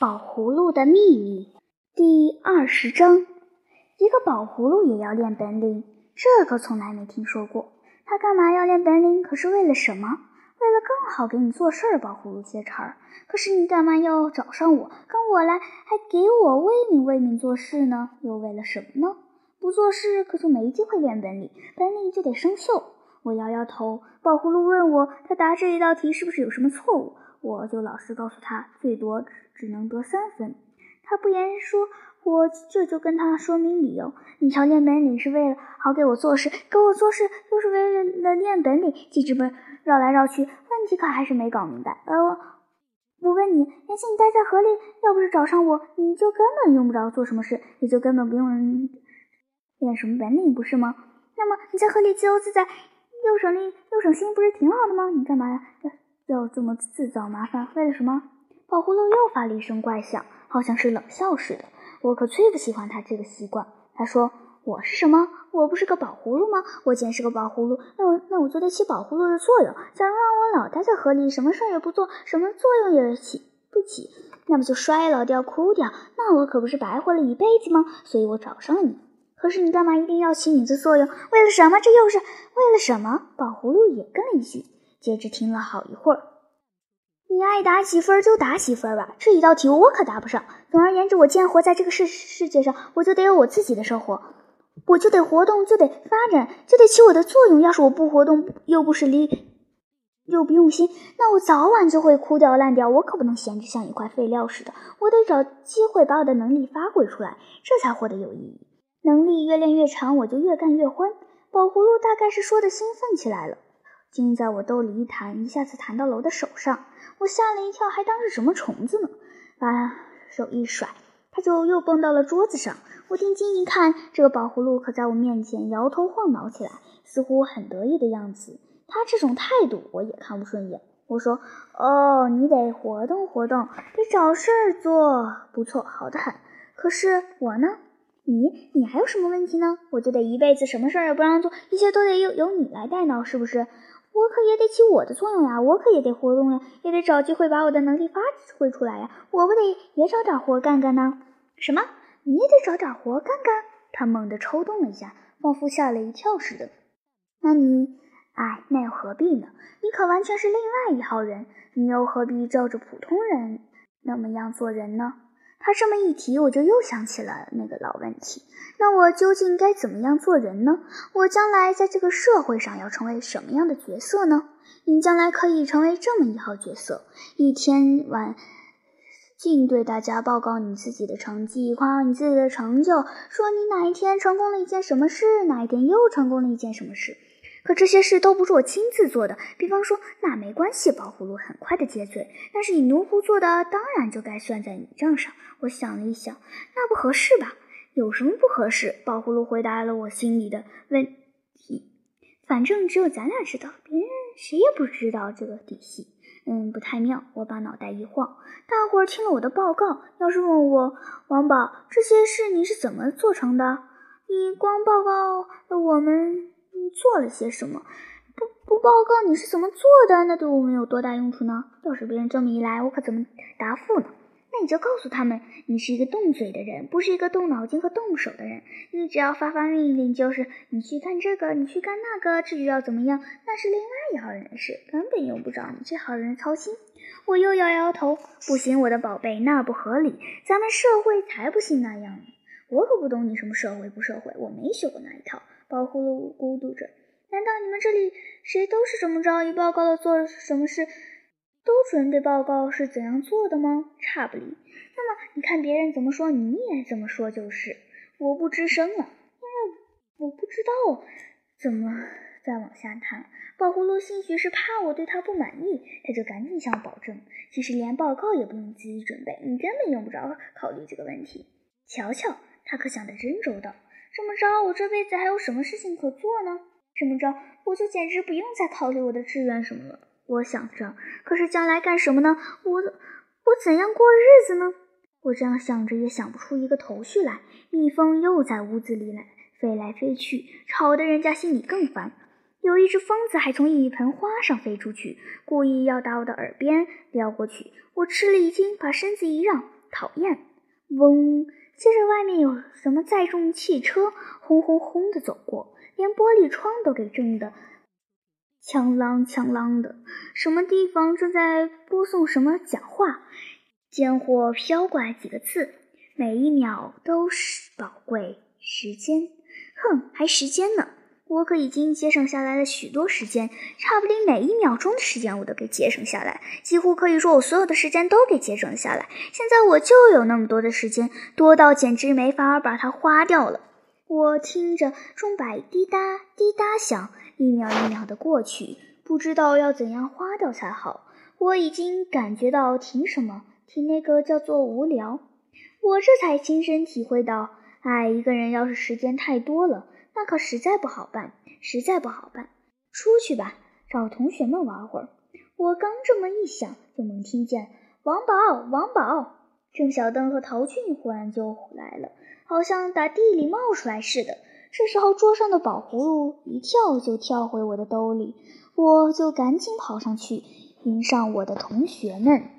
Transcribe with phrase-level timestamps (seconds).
[0.00, 1.54] 宝葫芦的秘密
[1.94, 5.84] 第二十章：一个宝葫芦也要练本领，
[6.16, 7.70] 这可从来没听说过。
[8.04, 9.22] 他干嘛要练本领？
[9.22, 10.08] 可是为了什么？
[10.08, 12.00] 为了更好给你做事儿。
[12.00, 12.96] 宝葫芦接茬儿。
[13.28, 18.10] 可是你干嘛要找上我，跟我来，还给我为民为民做事呢？
[18.20, 19.16] 又为了什么呢？
[19.60, 22.82] 不做事可就没机会练本领，本领就得生锈。
[23.22, 24.02] 我摇摇头。
[24.22, 27.14] 宝葫芦问我，他答这一道题是不是有什么错误？
[27.44, 29.22] 我就老实告诉他，最多
[29.54, 30.54] 只能得三分。
[31.02, 31.86] 他不言说，
[32.22, 34.14] 我这就跟他说明理由。
[34.38, 39.50] 你瞧，练本领是为了好给我做事，给我做事又是为了练本领，记这么
[39.82, 42.02] 绕来绕去，问题可还是没搞明白。
[42.06, 42.16] 呃，
[43.20, 44.68] 我问你，原先你待在河里，
[45.02, 48.88] 要不是找上我，你就根本用不着做什么事，也就根本不用
[49.78, 50.94] 练什么本领，不是吗？
[51.36, 55.10] 那么你在河里自由自在，又省力又省心，不是挺好的吗？
[55.10, 55.60] 你干嘛呀？
[56.26, 58.22] 要这么自找麻烦，为了什么？
[58.66, 61.66] 宝葫芦又发了一声怪响，好像是冷笑似的。
[62.00, 63.66] 我可最不喜欢他这个习惯。
[63.94, 64.30] 他说
[64.64, 65.28] ：“我是什么？
[65.50, 66.64] 我不是个宝葫芦吗？
[66.84, 69.74] 我既然是个宝葫芦，那我那我就得起宝葫芦的作用。
[69.92, 74.08] 假如让我老待在河里，什么事儿也不做，什么作用也起不起，
[74.46, 75.92] 那不就衰老掉、枯掉？
[76.16, 77.84] 那我可不是白活了一辈子吗？
[78.04, 78.98] 所以我找上了你。
[79.36, 81.06] 可是你干嘛一定要起你的作用？
[81.06, 81.78] 为了什么？
[81.80, 84.64] 这又是为了什么？”宝葫芦也跟了一句。
[85.04, 86.22] 接着听了好一会儿，
[87.28, 90.46] 你爱打几分就打几分吧，这一道题我可答不上。
[90.70, 94.22] 总而言之，我既然活在这个世世界上，我就得有我自己的生活，
[94.86, 97.60] 我就得活动，就得发展，就得起我的作用。
[97.60, 99.28] 要是我不活动，又不是力，
[100.24, 100.88] 又不用心，
[101.18, 102.88] 那我早晚就会枯掉烂掉。
[102.88, 108.66] 我可不能闲着像一块废料似的，我得找机会把我的能力发挥出来，这才活得有意义。
[109.02, 111.10] 能力越练越长，我就越干越欢。
[111.50, 113.58] 宝葫芦大概是说的兴奋起来了。
[114.14, 116.84] 竟在我兜里一弹，一下子弹到了我的手上，
[117.18, 119.08] 我吓了一跳，还当是什么虫子呢？
[119.58, 119.92] 把
[120.30, 120.88] 手一甩，
[121.32, 122.76] 它就又蹦到了桌子上。
[123.08, 126.70] 我定睛一看，这个宝葫芦可在我面前摇头晃脑起来，
[127.02, 128.60] 似乎很得意的样子。
[128.86, 130.80] 他这种态度我也看不顺眼。
[131.08, 131.40] 我说
[131.76, 136.34] ：“哦，你得活动活动，得找事儿做，不错，好的很。
[136.76, 137.66] 可是我呢？
[138.26, 139.78] 你，你还有什么问题呢？
[139.90, 143.66] 我就得一辈子什么事儿也不让做，一切都得由由你来代劳，是不是？”
[144.14, 148.20] 我可也得起我的作用呀，我可也得活动呀，也得找机会把我的能力发
[148.56, 149.60] 挥出来呀，我不得
[149.94, 151.20] 也找点活干干呢？
[151.56, 151.82] 什么？
[152.22, 153.64] 你也得找点活干干？
[153.92, 156.70] 他猛地抽动了一下，仿佛吓了一跳似的。
[157.40, 157.98] 那你，
[158.34, 159.48] 哎，那又何必呢？
[159.82, 163.58] 你可完全是另外一号人，你又何必照着普通人
[164.02, 165.14] 那么样做人呢？
[165.64, 168.42] 他这么一提，我就又想起了那个老问题：
[168.78, 170.80] 那我究竟该怎么样做人呢？
[171.14, 174.42] 我将来在这个社会上要成为什么样的角色呢？
[174.84, 178.34] 你将来可以成为这么一号角色：一天晚
[179.38, 187.16] 尽对大家报告你自己的成绩，夸耀你自己的成就，说你哪一天成功了一件什么事，哪一天又成功了一件什么事。
[187.64, 190.92] 可这些事都不是我亲自做的，比方说，那没关系。
[190.92, 195.32] 宝葫芦很快的接嘴，但是你奴仆做的，当然就该算在你账上。
[195.60, 196.36] 我想了一想，
[196.76, 197.54] 那不合适吧？
[197.94, 198.94] 有什么不合适？
[199.06, 201.06] 宝葫芦回答了我心里的问
[201.54, 201.90] 题。
[202.46, 206.08] 反正只有咱俩知道，别人谁也不知道这个底细。
[206.46, 207.24] 嗯，不太妙。
[207.32, 208.36] 我把脑袋一晃，
[208.68, 210.94] 大伙儿听了我的报告，要是问我
[211.28, 213.84] 王宝这些事你是怎么做成的？
[214.28, 216.50] 你光报告了我们。
[216.90, 217.82] 做了些什么？
[218.36, 221.64] 不不报告你是怎么做的，那对我们有多大用处呢？
[221.84, 223.24] 要是别人这么一来，我可怎么
[223.58, 224.06] 答复呢？
[224.52, 228.62] 那你就告诉他们，你是一个动嘴的人，不是一个动脑筋和动手的人。
[228.92, 236.74] 你只要发发命令，就是你去干这个，你去干那个，至于要怎么样，那是另外一号人的事，根本用不着你这号人操心。
[237.26, 240.18] 我又摇摇头，不行，我的宝贝，那不合理。
[240.46, 242.22] 咱们社会才不信那样呢。
[242.68, 245.42] 我可不懂你什么社会不社会，我没学过那一套。
[245.68, 246.90] 宝葫芦咕嘟着
[247.32, 249.42] ：“难道你们这里谁都是这么着？
[249.42, 250.86] 一报告了做什么事，
[251.64, 253.90] 都准备报告是怎样做的吗？
[254.00, 254.42] 差不离。
[254.96, 257.76] 那么你看别人怎么说，你也怎么说就是。
[258.18, 259.78] 我不吱声了，因为
[260.18, 261.04] 我不知道
[261.58, 262.08] 怎么
[262.44, 263.26] 再往下谈。
[263.56, 271.46] 宝葫芦兴许是怕我对他不满意，他就赶紧向我保证：其实连报告也不用自己准备，你根本用不着考虑这个问题。
[271.86, 273.74] 瞧瞧，他可想得真周到。”
[274.14, 276.60] 这么着，我这辈子还有什么事情可做呢？
[276.94, 277.34] 这么着，
[277.64, 279.98] 我就简直不用再考虑我的志愿什么了。
[280.26, 280.94] 我想着，
[281.24, 282.36] 可是将来干什么呢？
[282.62, 284.72] 我我怎样过日子呢？
[285.22, 287.40] 我这样想着，也想不出一个头绪来。
[287.70, 289.26] 蜜蜂又在屋子里来
[289.58, 292.12] 飞来飞去，吵得人家心里更烦。
[292.60, 297.72] 有一只疯子还从一盆花上飞出去，故意要打我的耳边撩过去。
[297.94, 299.64] 我吃了一惊，把身子一让。
[299.90, 300.38] 讨厌！
[300.90, 301.46] 嗡！
[301.76, 307.52] 接着外面有什么载重汽车轰轰轰的走过，连玻璃窗都给震得
[308.62, 309.96] 锵啷锵啷的。
[310.34, 313.22] 什么地方正在播送什么讲话？
[313.90, 315.74] 间或飘过来几个字，
[316.16, 319.28] 每一秒都是宝贵时间。
[319.76, 320.88] 哼，还时间呢！
[321.34, 329.08] 我可已经节省下来了许多时间，差不多每一秒钟的时间我都给节省下来，几乎可以说我所有的时间都给节省下来。
[329.32, 333.60] 现在我就有那么多的时间，多到简直没法把它花掉了。
[334.06, 335.98] 我听着钟摆滴答
[336.36, 341.06] 滴答响，一秒一秒的过去，不知道要怎样花掉才好。
[341.38, 345.18] 我已经感觉到停什么，停那个叫做无聊。
[345.80, 349.86] 我这才亲身体会到，哎，一个人要是时间太多了。
[350.14, 352.48] 那可实在不好办，实在不好办。
[352.92, 353.54] 出去吧，
[353.90, 355.08] 找同学们玩会儿。
[355.56, 357.68] 我刚这么一想，就猛听见
[358.02, 358.34] 王宝、
[358.70, 359.34] 王宝、
[359.72, 362.12] 郑小灯和陶俊忽然就来了，
[362.46, 364.38] 好像打地里冒出来似的。
[364.72, 368.34] 这时候，桌上的宝葫芦一跳就跳回我的兜里，
[368.74, 370.42] 我就赶紧跑上去
[370.82, 372.50] 迎上我的同学们。